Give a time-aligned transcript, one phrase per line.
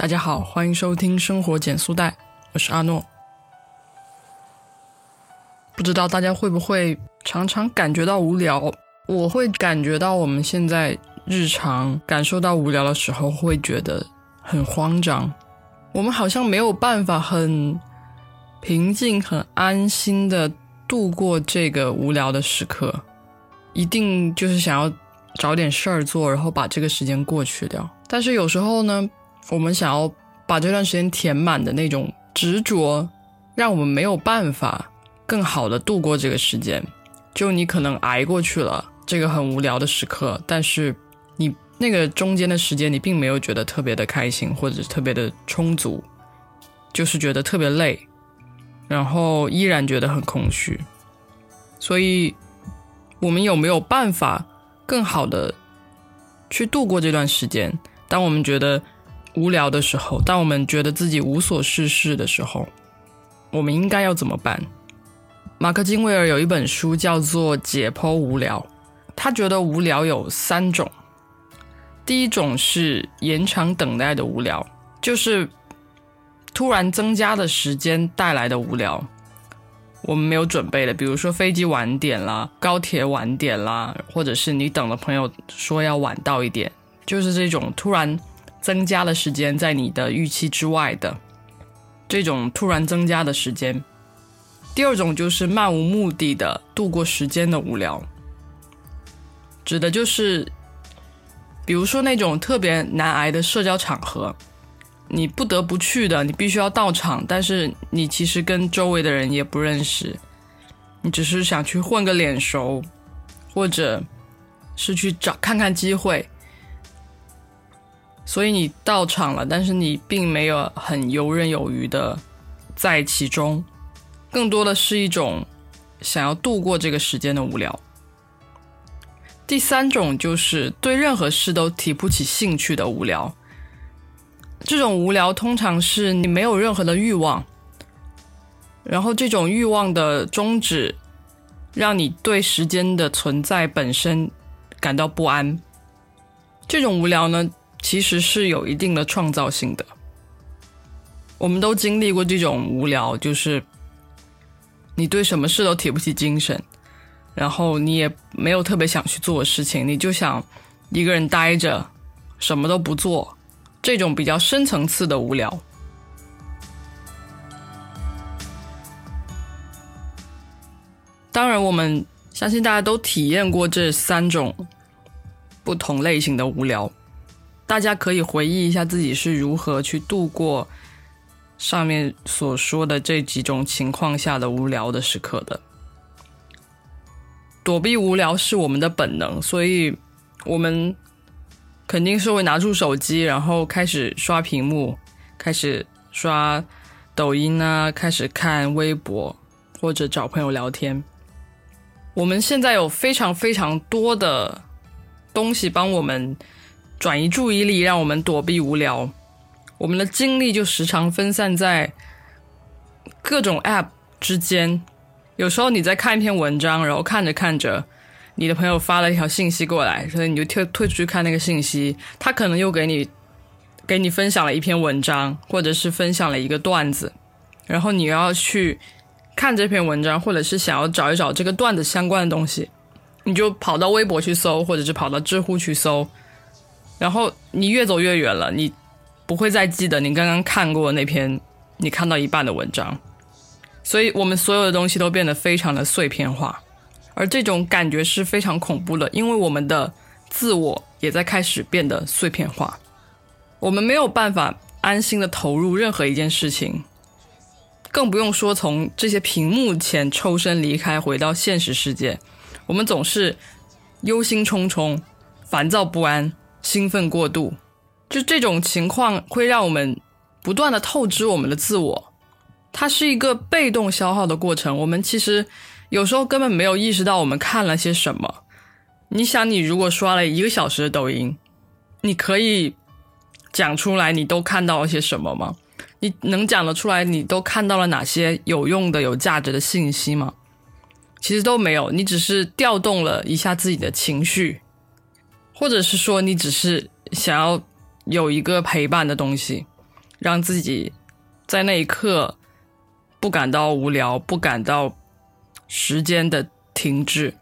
[0.00, 2.16] 大家好，欢迎收听生活减速带，
[2.54, 3.04] 我是阿诺。
[5.76, 8.72] 不知道大家会不会常常感觉到无聊？
[9.06, 14.02] 我会感觉到我们现在日常感受到无聊的时候，会觉得
[14.40, 15.30] 很慌张。
[15.92, 17.78] 我们好像没有办法很
[18.62, 20.50] 平静、很安心的
[20.88, 22.90] 度过这个无聊的时刻，
[23.74, 24.90] 一定就是想要
[25.34, 27.86] 找点事儿做，然后把这个时间过去掉。
[28.08, 29.06] 但是有时候呢？
[29.48, 30.12] 我们想要
[30.46, 33.08] 把这段时间填满的那种执着，
[33.56, 34.88] 让我们没有办法
[35.26, 36.84] 更好的度过这个时间。
[37.34, 40.94] 就你可能挨过去了这个很无聊的时刻，但是
[41.36, 46.02] 你那个中间的时间，你并没有觉得特别的开心或者特别的充足，
[46.92, 47.98] 就是觉得特别累，
[48.86, 50.78] 然后依然觉得很空虚。
[51.80, 52.34] 所以，
[53.18, 54.44] 我们有没有办法
[54.86, 55.54] 更好的
[56.50, 57.76] 去度过这段时间？
[58.08, 58.80] 当我们觉得。
[59.34, 62.68] 无聊的时候，当我们觉得自己无所事事的时候，
[63.50, 64.60] 我们应该要怎么办？
[65.58, 68.58] 马克金威尔有一本书叫做《解剖无聊》，
[69.14, 70.90] 他觉得无聊有三种。
[72.04, 74.66] 第一种是延长等待的无聊，
[75.00, 75.48] 就是
[76.52, 79.02] 突然增加的时间带来的无聊。
[80.02, 86.72] 我们没有准备的，比如说飞机晚点啦，高铁晚点啦，或者是你等了朋友说要晚到一点，
[87.06, 88.18] 就是这种突然。
[88.60, 91.16] 增加了时间在你的预期之外的
[92.08, 93.82] 这种突然增加的时间。
[94.74, 98.00] 第二种就是漫无目的的度过时间的无聊，
[99.64, 100.46] 指的就是
[101.66, 104.34] 比如说那种特别难挨的社交场合，
[105.08, 110.16] 你不得不去的，你必须要到场，但是你其实跟周围的人也不认识，
[111.02, 112.80] 你只是想去混个脸熟，
[113.52, 114.02] 或者
[114.76, 116.28] 是去找看看机会。
[118.30, 122.16] 所以你到场了，但是你并没有很游刃有余的
[122.76, 123.64] 在其中，
[124.30, 125.44] 更多的是一种
[126.00, 127.76] 想要度过这个时间的无聊。
[129.48, 133.34] 第三种就是对任何事都提不起兴趣的无聊。
[134.60, 137.44] 这种无聊通常是你没有任何的欲望，
[138.84, 140.94] 然后这种欲望的终止，
[141.74, 144.30] 让你对时间的存在本身
[144.78, 145.58] 感到不安。
[146.68, 147.50] 这种无聊呢？
[147.80, 149.84] 其实是有一定的创造性的。
[151.38, 153.62] 我们都经历过这种无聊，就是
[154.94, 156.62] 你对什么事都提不起精神，
[157.34, 160.44] 然后你也没有特别想去做的事情，你就想
[160.90, 161.84] 一个人待着，
[162.38, 163.36] 什么都不做，
[163.80, 165.58] 这种比较深层次的无聊。
[171.32, 172.04] 当然，我们
[172.34, 174.54] 相信大家都体验过这三种
[175.64, 176.90] 不同类型的无聊。
[177.70, 180.66] 大家可以回忆一下自己是如何去度过
[181.56, 185.60] 上面所说的这几种情况下的无聊的时刻的。
[187.62, 189.96] 躲避无聊是我们的本能，所以
[190.44, 190.96] 我们
[191.86, 194.98] 肯定是会拿出手机，然后开始刷屏幕，
[195.38, 196.64] 开始刷
[197.14, 199.36] 抖音啊，开始看微博
[199.80, 201.04] 或者找朋友聊天。
[202.14, 204.60] 我们现在有非常非常多的
[205.32, 206.36] 东西帮我们。
[207.00, 209.10] 转移注意力，让我们躲避无聊。
[209.78, 211.90] 我们的精力就时常分散在
[213.22, 213.86] 各种 App
[214.20, 214.82] 之间。
[215.36, 217.82] 有时候你在看一篇文章，然后看着看着，
[218.34, 221.96] 你的朋友发了一条信息过来，所以你就退退出去看那个信息。
[222.18, 223.08] 他可能又给你
[223.86, 227.10] 给你分享了一篇文章，或者是分享了一个段子，
[227.66, 228.78] 然后你要去
[229.34, 232.68] 看这篇文章，或者是想要找一找这个段子相关的东西，
[233.24, 236.06] 你就跑到微博去搜，或者是跑到知乎去搜。
[237.00, 238.70] 然后你越走越远了，你
[239.24, 241.40] 不会再记得你刚刚看过那篇
[241.78, 242.98] 你看到一半的文章，
[243.82, 246.60] 所以我们所有的东西都变得非常的碎片化，
[247.14, 249.90] 而这种感觉是非常恐怖的，因为我们的
[250.28, 252.78] 自我也在开始变得碎片化，
[253.60, 256.84] 我们没有办法安心的投入任何一件事情，
[257.90, 262.18] 更不用说从这些屏幕前抽身离开，回到现实世界，
[262.66, 263.36] 我们总是
[264.02, 265.00] 忧心忡忡，
[265.46, 266.34] 烦躁不安。
[266.62, 267.54] 兴奋过度，
[268.08, 270.00] 就这种情况会让我们
[270.42, 272.12] 不断的透支我们的自我，
[272.72, 274.76] 它是一个被动消耗的过程。
[274.78, 275.46] 我们其实
[275.88, 278.44] 有时候根本没有意识到我们看了些什么。
[279.08, 281.36] 你想，你如果刷了一个小时的抖音，
[282.02, 282.74] 你可以
[283.52, 285.56] 讲出来你都看到了些什么吗？
[285.98, 290.34] 你能讲得出来你都看到了哪些有用的、有价值的信息吗？
[291.20, 294.60] 其实都没有，你只是调动了一下自己的情绪。
[295.60, 297.62] 或者是说，你只是想要
[298.06, 299.66] 有一个陪伴的东西，
[300.18, 300.90] 让自己
[301.46, 302.38] 在那一刻
[303.20, 304.96] 不感到无聊，不感到
[305.68, 307.34] 时间的停滞。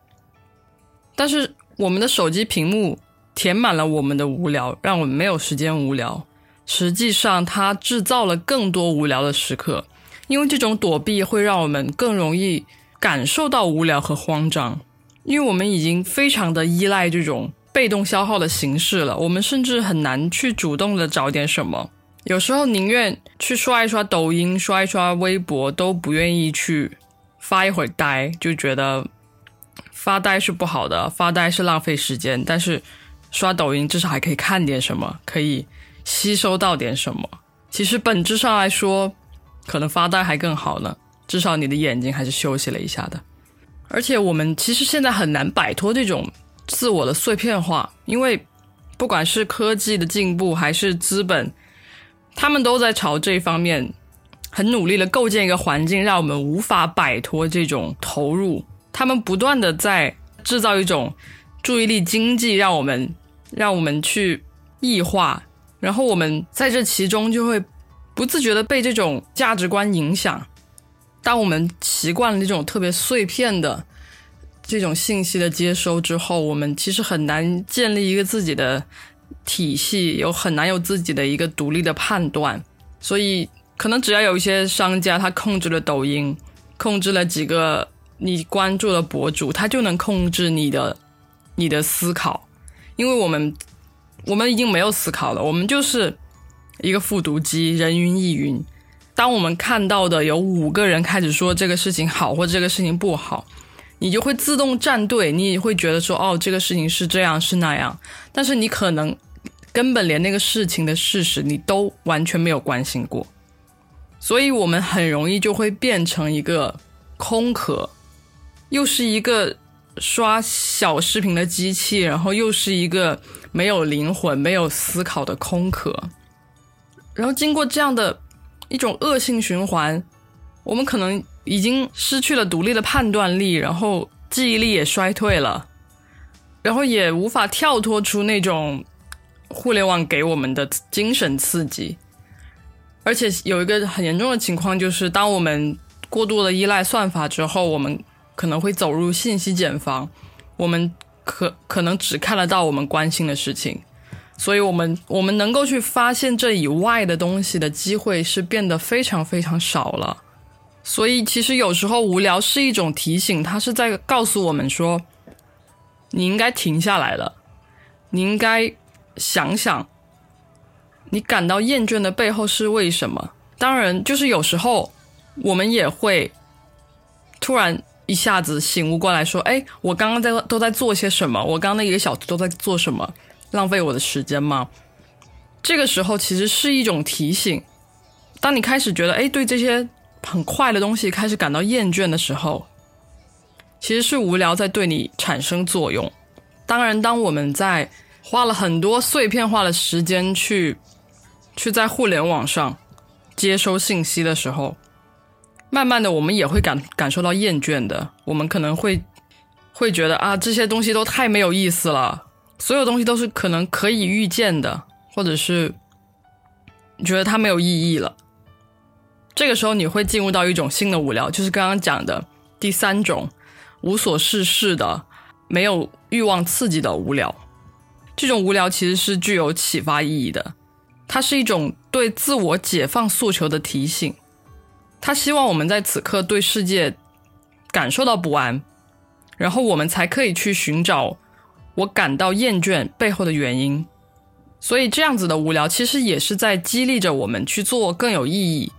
[1.14, 2.98] 但是我们的手机屏幕
[3.36, 6.26] 填满了我们的无聊，让我们没有时间无聊。
[6.66, 9.86] 实际上，它制造了更多无聊的时刻，
[10.26, 12.66] 因为这种躲避会让我们更容易
[12.98, 14.80] 感受到无聊和慌张，
[15.22, 21.90] 因为我们已经非常的依赖这种被动消耗的形式了，我们甚至很难去主动的找点什么，
[22.24, 26.96] 有时候宁愿去刷一刷抖音、刷一刷微博，都不愿意去
[27.38, 29.06] 发一会儿呆，就觉得
[29.92, 32.82] 发呆是不好的，发呆是浪费时间，但是
[33.30, 35.66] 刷抖音至少还可以看点什么，可以。
[36.04, 37.28] 吸收到点什么？
[37.70, 39.14] 其实本质上来说，
[39.66, 40.96] 可能发呆还更好呢。
[41.26, 43.20] 至少你的眼睛还是休息了一下的。
[43.88, 46.26] 而且我们其实现在很难摆脱这种
[46.68, 48.46] 自我的碎片化，因为
[48.96, 51.52] 不管是科技的进步还是资本，
[52.36, 53.92] 他们都在朝这方面
[54.50, 58.64] 很努力的构建一个环境，让我们无法摆脱这种投入。
[58.92, 61.14] 他们不断的在制造一种
[61.62, 63.14] 注意力经济，让我们
[63.50, 64.44] 让我们去
[64.80, 65.42] 异化。
[65.80, 67.62] 然后我们在这其中就会
[68.14, 70.44] 不自觉的被这种价值观影响。
[71.22, 73.84] 当我们习惯了这种特别碎片的
[74.68, 78.84] 这种信息的接收之后，我们其实很难建立一个自己的
[79.46, 82.62] 体系，有很难有自己的一个独立的判断。
[83.00, 83.48] 所以，
[83.78, 86.36] 可能只要有一些商家他控制了抖音，
[86.76, 87.88] 控制了几个
[88.18, 90.96] 你关注的博主，他就能控制你的
[91.56, 92.46] 你的思考，
[92.94, 93.52] 因为我们。
[94.26, 96.18] 我们已经没有思考了，我们就是
[96.82, 98.62] 一个复读机，人云亦云。
[99.14, 103.46] 当我们看到的有五个人开始说这个事情好或这个事情不好，
[103.98, 107.98] 你就会自动站队，你也会觉得说哦，这个事情是这样是那样。
[108.32, 109.16] 但是你可能
[109.72, 113.26] 根本连那个事情的事实你都完全没有关心过，
[114.18, 116.78] 所以我们很容易就会变成一个
[117.16, 117.90] 空壳，
[118.70, 119.56] 又是一个。
[120.00, 123.20] 刷小视频的机器，然后又是一个
[123.50, 125.92] 没有灵魂、没有思考的空壳。
[127.14, 128.16] 然后经过这样的
[128.68, 130.00] 一种恶性循环，
[130.62, 135.66] 我们可能已经失去了独立的判断力，然后记忆力也衰退了，
[136.62, 138.84] 然后也无法跳脱出那种
[139.48, 141.96] 互联网给我们的精神刺激。
[143.02, 145.76] 而且有一个很严重的情况，就是当我们
[146.08, 147.98] 过度的依赖算法之后，我们。
[148.38, 150.08] 可能会走入信息茧房，
[150.58, 150.94] 我们
[151.24, 153.82] 可可能只看得到我们关心的事情，
[154.36, 160.18] 所以我们我们能够去发现这以外的东西的机会是变得非常非常少了。
[160.88, 164.98] 所以其实有时候无聊是一种提醒，它是在告诉我们说，
[166.12, 167.34] 你应该停下来了，
[168.08, 168.72] 你应该
[169.18, 169.86] 想想，
[171.10, 173.32] 你感到厌倦的背后是为什么？
[173.58, 174.90] 当然，就是有时候
[175.42, 176.32] 我们也会
[177.38, 177.82] 突然。
[178.06, 181.44] 一下子醒悟过来，说：“哎，我刚刚在都在做些什么？
[181.44, 183.12] 我刚刚那一个小时都在做什么？
[183.50, 184.66] 浪费我的时间吗？”
[185.62, 187.62] 这个时候其实是一种提醒。
[188.40, 189.86] 当你开始觉得，哎，对这些
[190.28, 192.66] 很快的东西开始感到厌倦的时候，
[193.80, 196.12] 其实是无聊在对你产生作用。
[196.66, 197.90] 当然，当我们在
[198.22, 200.76] 花了很多碎片化的时间去
[201.56, 202.76] 去在互联网上
[203.34, 204.76] 接收信息的时候。
[205.70, 208.08] 慢慢的，我们也会感感受到厌倦的。
[208.24, 209.02] 我们可能会
[209.72, 212.24] 会觉得啊，这些东西都太没有意思了。
[212.58, 214.82] 所有东西都是可能可以预见的，
[215.14, 215.74] 或者是
[217.04, 218.16] 觉得它没有意义了。
[219.38, 222.26] 这个时候，你会进入到一种新的无聊，就是刚刚讲的
[222.58, 223.28] 第三种
[223.82, 225.04] 无所事事的、
[225.46, 227.32] 没有欲望刺激的无聊。
[228.16, 230.54] 这种无聊其实是具有启发意义的，
[231.06, 234.12] 它是一种对自我解放诉求的提醒。
[235.00, 236.96] 他希望我们在此刻对世界
[237.70, 238.60] 感受到不安，
[239.36, 241.16] 然后我们才可以去寻找
[241.76, 243.86] 我感到厌倦背后的原因。
[244.58, 248.72] 所以这样子的无聊，其实也是在激励着我们去做更有意义、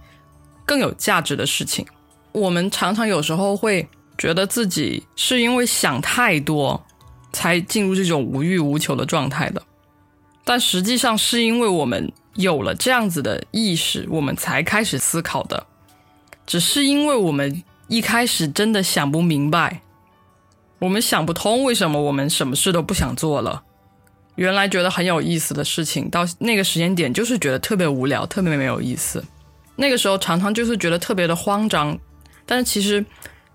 [0.70, 1.84] 更有价值的事情。
[2.32, 3.88] 我们常常有时候会
[4.20, 6.86] 觉得自己是因为想太多
[7.34, 9.64] 才进入这种无欲无求的状态的，
[10.44, 15.66] 但实际上是因为我们有了这样子的意识，我们才开始思考的。
[16.46, 19.82] 只是因为我们一开始真的想不明白，
[20.78, 23.64] 我们想不通为什么我们什么事都不想做了。
[24.36, 29.24] 原来觉得很有意思的事情，到那个时间点就是觉得特别无聊，特别没有意思。
[29.80, 31.98] 那个时候常常就是觉得特别的慌张。
[32.46, 33.04] 但是其实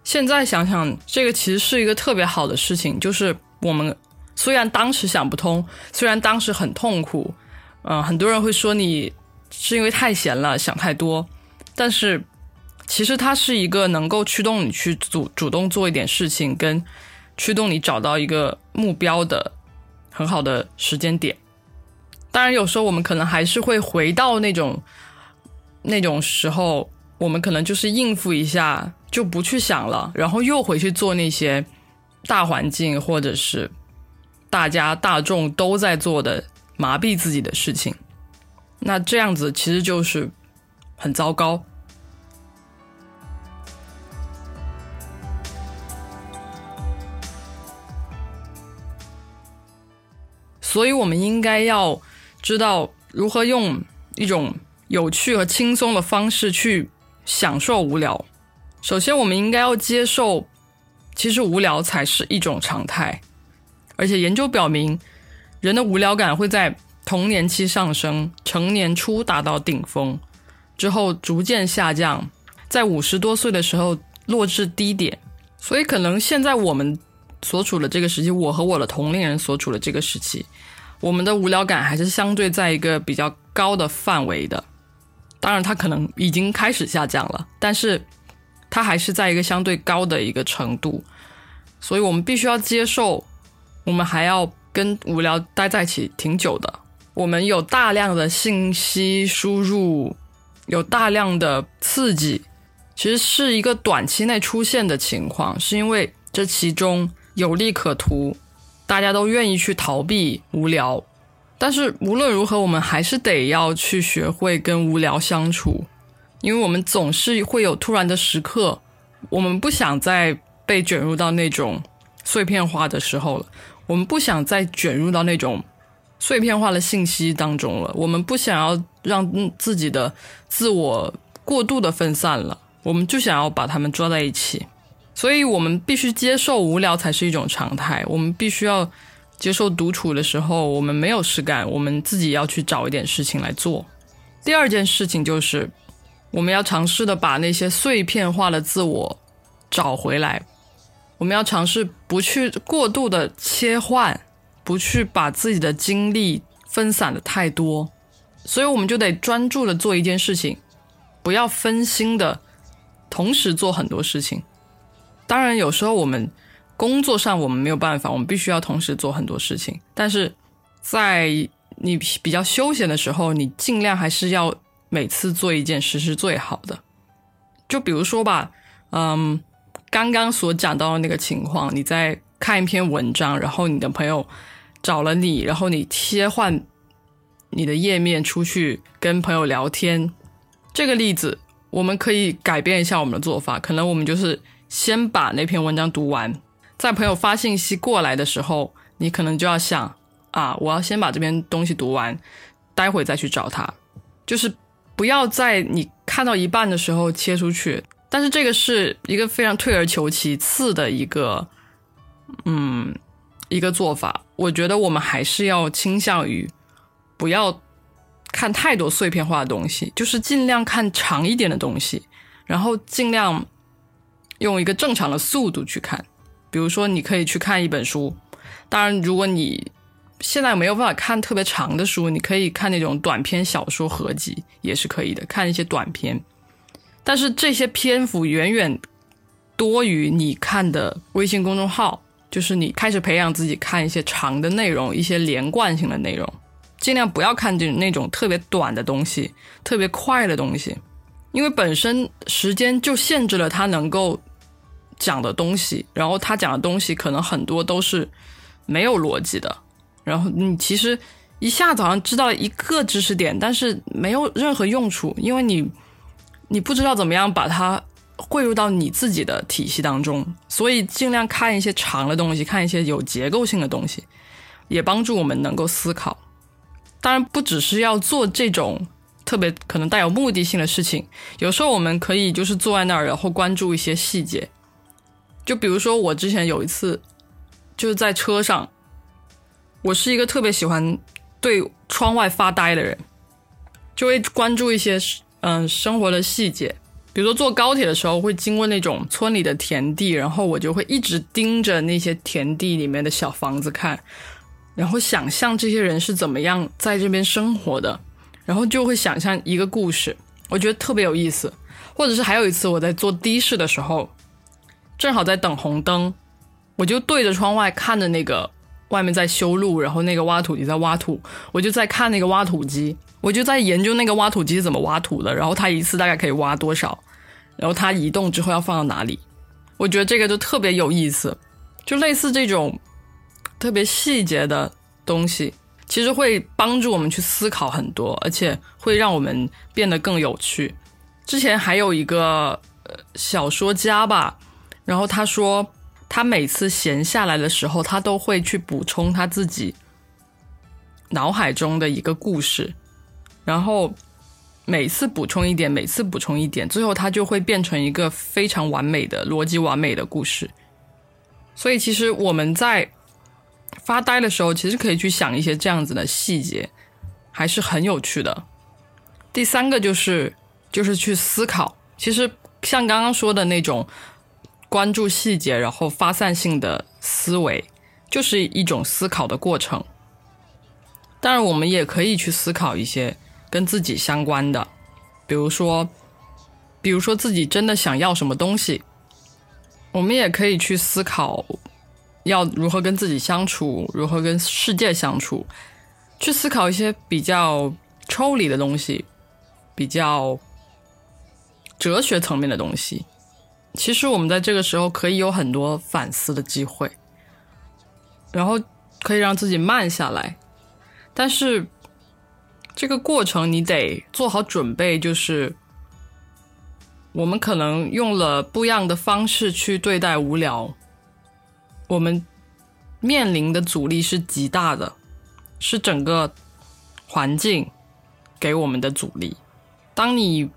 [0.02, 2.98] 现在想想，这个其实是一个特别好的事情。
[2.98, 3.96] 就是我们
[4.34, 7.32] 虽然当时想不通，虽然当时很痛苦，
[7.82, 9.12] 嗯，很多人会说你。
[9.56, 11.24] 是因为太闲了，想太多。
[11.76, 12.20] 但是
[12.88, 16.84] 其实它是一个能够驱动你去主主动做一点事情，跟
[17.36, 19.52] 驱动你找到一个目标的
[20.10, 21.36] 很好的时间点。
[22.32, 24.82] 当然，有时候我们可能还是会回到那种
[25.84, 31.64] 那种时候，我们可能就是应付一下，就不去想了，然后又回去做那些
[32.24, 33.70] 大环境或者是
[34.48, 36.42] 大家大众都在做的
[36.76, 37.94] 麻痹自己的事情。
[38.80, 40.28] 那这样子其实就是
[40.96, 41.62] 很糟糕。
[50.60, 52.00] 所以，我们应该要。
[52.42, 53.80] 知道如何用
[54.16, 54.54] 一种
[54.88, 56.90] 有趣和轻松的方式去
[57.24, 58.24] 享受无聊。
[58.82, 60.46] 首先，我们应该要接受，
[61.14, 63.20] 其实无聊才是一种常态。
[63.96, 64.98] 而且研究表明，
[65.60, 66.76] 人的无聊感会在
[67.06, 70.18] 童年期上升，成年初达到顶峰，
[70.76, 72.28] 之后逐渐下降，
[72.68, 75.18] 在五十多岁的时候落至低点。
[75.56, 76.98] 所以，可能现在我们
[77.42, 80.44] 所处的这个时期，我和我的同龄人所处的这个时期。
[81.00, 84.64] 我们的无聊感还是相对在一个比较高的范围的，
[85.44, 88.02] 当然它可能已经开始下降了，但是
[88.70, 91.04] 它还是在一个相对高的一个程度，
[91.82, 93.22] 所以我们必须要接受，
[93.84, 96.80] 我们还要跟无聊待在一起挺久的。
[97.12, 100.16] 我们有大量的信息输入，
[100.64, 102.40] 有大量的刺激，
[102.96, 108.34] 其实是一个短期内出现的情况，是因为这其中有利可图。
[108.86, 111.04] 大家都愿意去逃避无聊，
[111.58, 115.84] 但是无论如何，我们还是得要去学会跟无聊相处，
[116.40, 118.80] 因为我们总是会有突然的时刻，
[119.30, 121.82] 我们不想再被卷入到那种
[122.24, 123.46] 碎片化的时候了，
[123.86, 125.62] 我们不想再卷入到那种
[126.18, 130.12] 碎片化的信息当中了，我们不想要让自己的
[130.48, 134.66] 自我过度的分散了，我们就想要把它们抓在一起。
[135.14, 138.02] 所以我们必须接受无聊才是一种常态。
[138.08, 138.90] 我们必须要
[139.38, 143.84] 接受独处的时候，我们没有事干，我们自己要去找一点事情来做。
[144.44, 145.70] 第二件事情就是，
[146.30, 149.18] 我们要尝试的把那些碎片化的自我
[149.70, 150.44] 找回来。
[151.18, 154.20] 我们要尝试不去过度的切换，
[154.62, 157.90] 不去把自己的精力分散的太多。
[158.44, 160.58] 所以我们就得专注的做一件事情，
[161.22, 162.40] 不要分心的
[163.08, 164.42] 同时做很多事情。
[165.26, 166.30] 当然，有时候我们
[166.76, 169.80] 工作上我们没有办法，我们必须要同时做很多事情。
[169.94, 170.34] 但是
[170.80, 174.54] 在你比较休闲的时候，你尽量还是要
[174.88, 176.78] 每次做一件事是最好的。
[177.68, 178.50] 就比如说吧，
[178.90, 179.40] 嗯，
[179.90, 184.26] 刚刚所讲到的那个情况，你在看一篇文章，然后你的朋友
[184.82, 186.64] 找了你，然后你切换
[187.50, 190.12] 你的页面出去跟朋友聊天，
[190.72, 191.38] 这个例子
[191.70, 194.40] 我们可以改变一下我们的做法，可能我们就是。
[194.66, 196.34] 先把那篇文章读完，
[196.84, 199.96] 在朋友发信息过来的时候，你可能就要想
[200.32, 202.14] 啊，我要先把这边东西读完，
[202.74, 203.66] 待会再去找他，
[204.26, 204.54] 就是
[204.94, 207.82] 不要在你看到一半的时候切出去。
[208.10, 211.48] 但是这个是一个非常退而求其次的一个，
[212.44, 212.94] 嗯，
[213.48, 214.20] 一个做法。
[214.36, 216.46] 我觉得我们还是要倾向于
[217.16, 217.62] 不要
[218.30, 222.06] 看太多碎片化的东西，就是尽量看长一点的东西，
[222.44, 223.46] 然后尽量。
[224.40, 226.04] 用一个正常的速度去看，
[226.54, 228.14] 比如说你可以去看一本书。
[228.68, 229.72] 当然，如果你
[230.20, 236.16] 现在没有办法看特别长的书，你可以看那种短篇小说合集也是可以的，看一些短篇。
[237.02, 238.78] 但是这些篇幅远远
[239.56, 246.32] 多于你看的微信公众号，就是你开始培养自己看一些长的内容，一些连贯性的内容，
[246.78, 249.34] 尽量不要看这那种特别短的东西，
[249.64, 250.72] 特别快的东西。
[251.32, 254.16] 因为本身时间就限制了他能够
[254.98, 258.08] 讲的东西，然后他讲的东西可能很多都是
[258.66, 259.56] 没有逻辑的，
[260.02, 260.98] 然后你其实
[261.38, 265.70] 一下子好像知道一个知识点，但是没有任何用处，因为你
[266.48, 267.82] 你不知道怎么样把它
[268.16, 274.04] 汇入到你自己的体系当中，所以尽量看一些长的东西，看一些有结构性的东西，
[274.68, 276.16] 也帮助我们能够思考。
[277.00, 278.86] 当然，不只是要做这种。
[279.26, 281.08] 特别可能带有目的性的事情，
[281.38, 284.50] 有时候我们可以就是坐在那儿，然后关注一些细节。
[285.44, 287.00] 就比如说，我之前有一次
[287.76, 288.68] 就是在车上，
[289.82, 290.98] 我是一个特别喜欢
[291.40, 292.96] 对窗外发呆的人，
[293.94, 294.98] 就会关注一些
[295.40, 296.74] 嗯生活的细节。
[297.12, 304.02] 比如说坐高铁的时候，会经过那种村里的田地，然后我就会一直盯着那些田地里面的小房子看，
[304.74, 308.00] 然后想象这些人是怎么样在这边生活的。
[308.46, 310.14] 然后就会想象一个故事，
[310.50, 311.50] 我觉得特别有意思。
[311.94, 314.06] 或者是还有一次我在坐的士的时候，
[314.98, 316.12] 正好在等红灯，
[316.76, 318.50] 我就对着窗外看着那个
[318.88, 321.20] 外面在修路，然后那个挖土机在挖土，
[321.52, 326.98] 我就在看那个挖土机，我就在研究那个挖土机怎么挖土的，然后它一次大概可以挖多少，
[327.56, 329.18] 然后它移动之后要放到哪里，
[329.76, 331.36] 我觉得这个就特别有意思，
[331.84, 332.78] 就类似这种
[333.58, 334.72] 特别细节的
[335.04, 335.52] 东西。
[335.86, 340.74] 其实会帮助我们去思考很多，而且会让我们变得更有趣。
[341.26, 342.58] 之前还有一个
[343.14, 344.38] 小说家吧，
[344.84, 345.72] 然后他说，
[346.08, 349.74] 他每次闲下来的时候，他都会去补充他自己
[351.10, 352.74] 脑海中的一个故事，
[353.44, 353.92] 然后
[354.64, 360.50] 每次补充一点，每次补充一点，最后他就会变成一个非常完美的逻辑完美的故事。
[361.54, 362.90] 所以，其实我们在。
[363.82, 366.70] 发呆的时候，其实可以去想一些这样子的细节，
[367.32, 368.44] 还是很有趣的。
[369.32, 370.32] 第三个就是
[370.70, 372.30] 就是去思考，其实
[372.62, 373.86] 像刚刚说的那种
[374.74, 377.64] 关注细节，然后发散性的思维，
[378.10, 379.84] 就是一种思考的过程。
[381.20, 383.16] 当然，我们也可以去思考一些
[383.48, 384.66] 跟自己相关的，
[385.28, 385.88] 比如说，
[386.82, 388.82] 比如说自己真的想要什么东西，
[389.92, 391.44] 我们也可以去思考。
[392.24, 395.46] 要如何跟自己相处，如何跟世界相处，
[396.18, 397.72] 去思考一些比较
[398.08, 399.04] 抽离的东西，
[399.76, 400.36] 比较
[401.78, 403.04] 哲学层面的东西。
[403.74, 406.90] 其实我们在这个时候可以有很多反思的机会，
[408.32, 408.58] 然后
[409.02, 410.36] 可以让自己慢下来。
[411.12, 411.66] 但是
[412.74, 415.54] 这个过程你得做好准备，就是
[417.12, 420.74] 我们可能用了不一样的方式去对待无聊。
[421.88, 422.24] 我们
[423.00, 424.94] 面临的阻力是极大的，
[425.58, 426.32] 是整个
[427.06, 427.70] 环境
[428.40, 429.36] 给我们的阻力。
[429.94, 430.50] 当你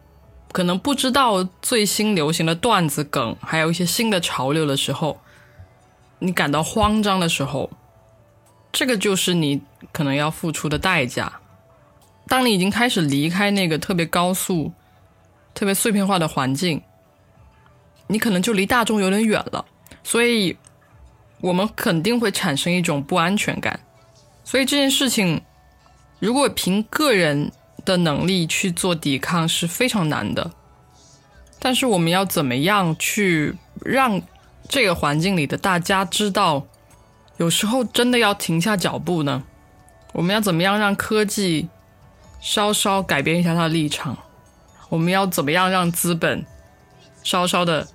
[0.57, 5.21] 可能不知道最新流行的段子梗，还有一些新的潮流的时候，
[6.17, 7.69] 你感到慌张的时候，
[8.71, 11.31] 这个就是你可能要付出的代价。
[12.27, 14.73] 当你已经开始离开那个特别高速、
[15.53, 16.81] 特别碎片化的环境，
[18.07, 19.63] 你可能就离大众有点远了。
[20.03, 20.57] 所以。
[21.39, 23.79] 我们肯定会产生一种不安全感，
[24.43, 25.39] 所以这件事情，
[26.17, 27.51] 如果凭个人
[27.87, 30.51] 的能力去做抵抗是非常难的。
[31.57, 34.21] 但是我们要怎么样去让
[34.67, 36.67] 这个环境里的大家知道，
[37.37, 39.43] 有时候真的要停下脚步呢？
[40.11, 41.69] 我们要怎么样让科技
[42.41, 44.17] 稍稍改变一下它的立场？
[44.89, 46.45] 我们要怎么样让资本
[47.23, 47.87] 稍稍的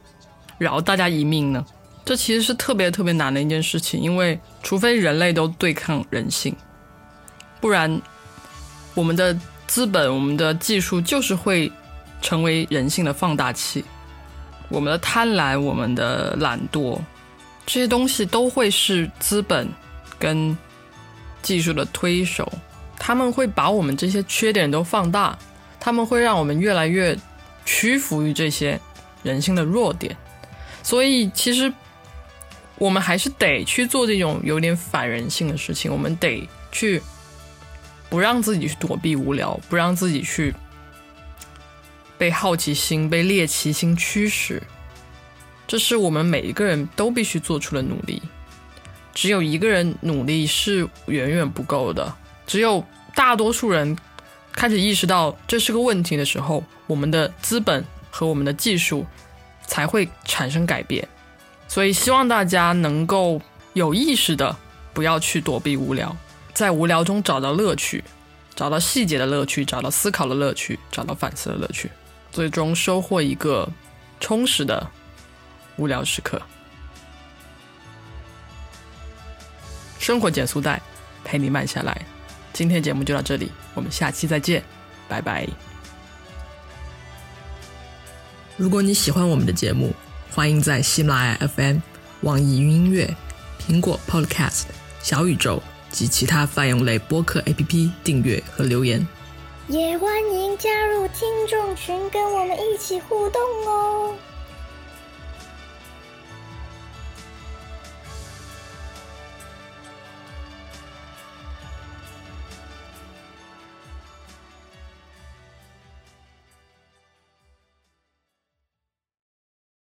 [0.59, 1.65] 饶大家一命呢？
[2.05, 6.57] 这其实是特别特别难的一件事情，因为除非人类都对抗人性，
[7.61, 8.03] 不然
[8.95, 9.39] 我们的
[9.73, 11.73] 资本、我们的技术就是会
[12.21, 13.83] 成为人性的放大器。
[14.69, 17.01] 我们的贪婪、我们的懒惰，
[17.65, 19.67] 这些东西都会是资本
[20.19, 20.55] 跟
[21.41, 22.47] 技术的推手，
[22.99, 25.39] 他们会把我们这些缺点都放大，
[25.81, 27.17] 他们会让我们越来越
[27.65, 28.79] 屈服于这些
[29.23, 30.15] 人性的弱点，
[30.83, 31.73] 所以其实。
[32.79, 37.01] 我们还是得去做这种有点反人性的事情，我们得去
[38.13, 40.55] 不让自己去躲避无聊，不让自己去
[42.19, 44.63] 被好奇心、被猎奇心驱使，
[45.67, 48.21] 这是我们每一个人都必须做出的努力。
[49.15, 52.15] 只有一个人努力是远远不够的，
[52.47, 53.97] 只有大多数人
[54.53, 59.07] 开始意识到这是个问题的时候，我们的资本和我们的技术
[59.67, 61.09] 才会产生改变。
[61.67, 63.41] 所以，希望大家能够
[63.73, 64.55] 有意识的
[64.93, 66.15] 不要去躲避无聊，
[66.55, 68.05] 在无聊中找到乐趣，
[68.55, 71.91] 找到细节的乐趣，找到思考的乐趣，找到反思的乐趣，
[72.31, 73.69] 最终收获一个
[74.21, 74.91] 充实的
[75.77, 76.41] 无聊时刻。
[79.99, 80.83] 生活减速带，
[81.25, 82.05] 陪你慢下来。
[82.53, 84.63] 今天节目就到这里，我们下期再见，
[85.09, 85.49] 拜拜。
[88.59, 89.95] 如果你喜欢我们的节目，
[90.35, 91.79] 欢迎在喜马拉雅 FM、
[92.21, 93.17] 网易云音乐、
[93.59, 94.65] 苹果 Podcast、
[95.03, 95.63] 小宇宙
[95.93, 99.07] 及其他泛用类播客 APP 订阅和留言。
[99.69, 104.15] 也欢迎加入听众群，跟我们一起互动哦。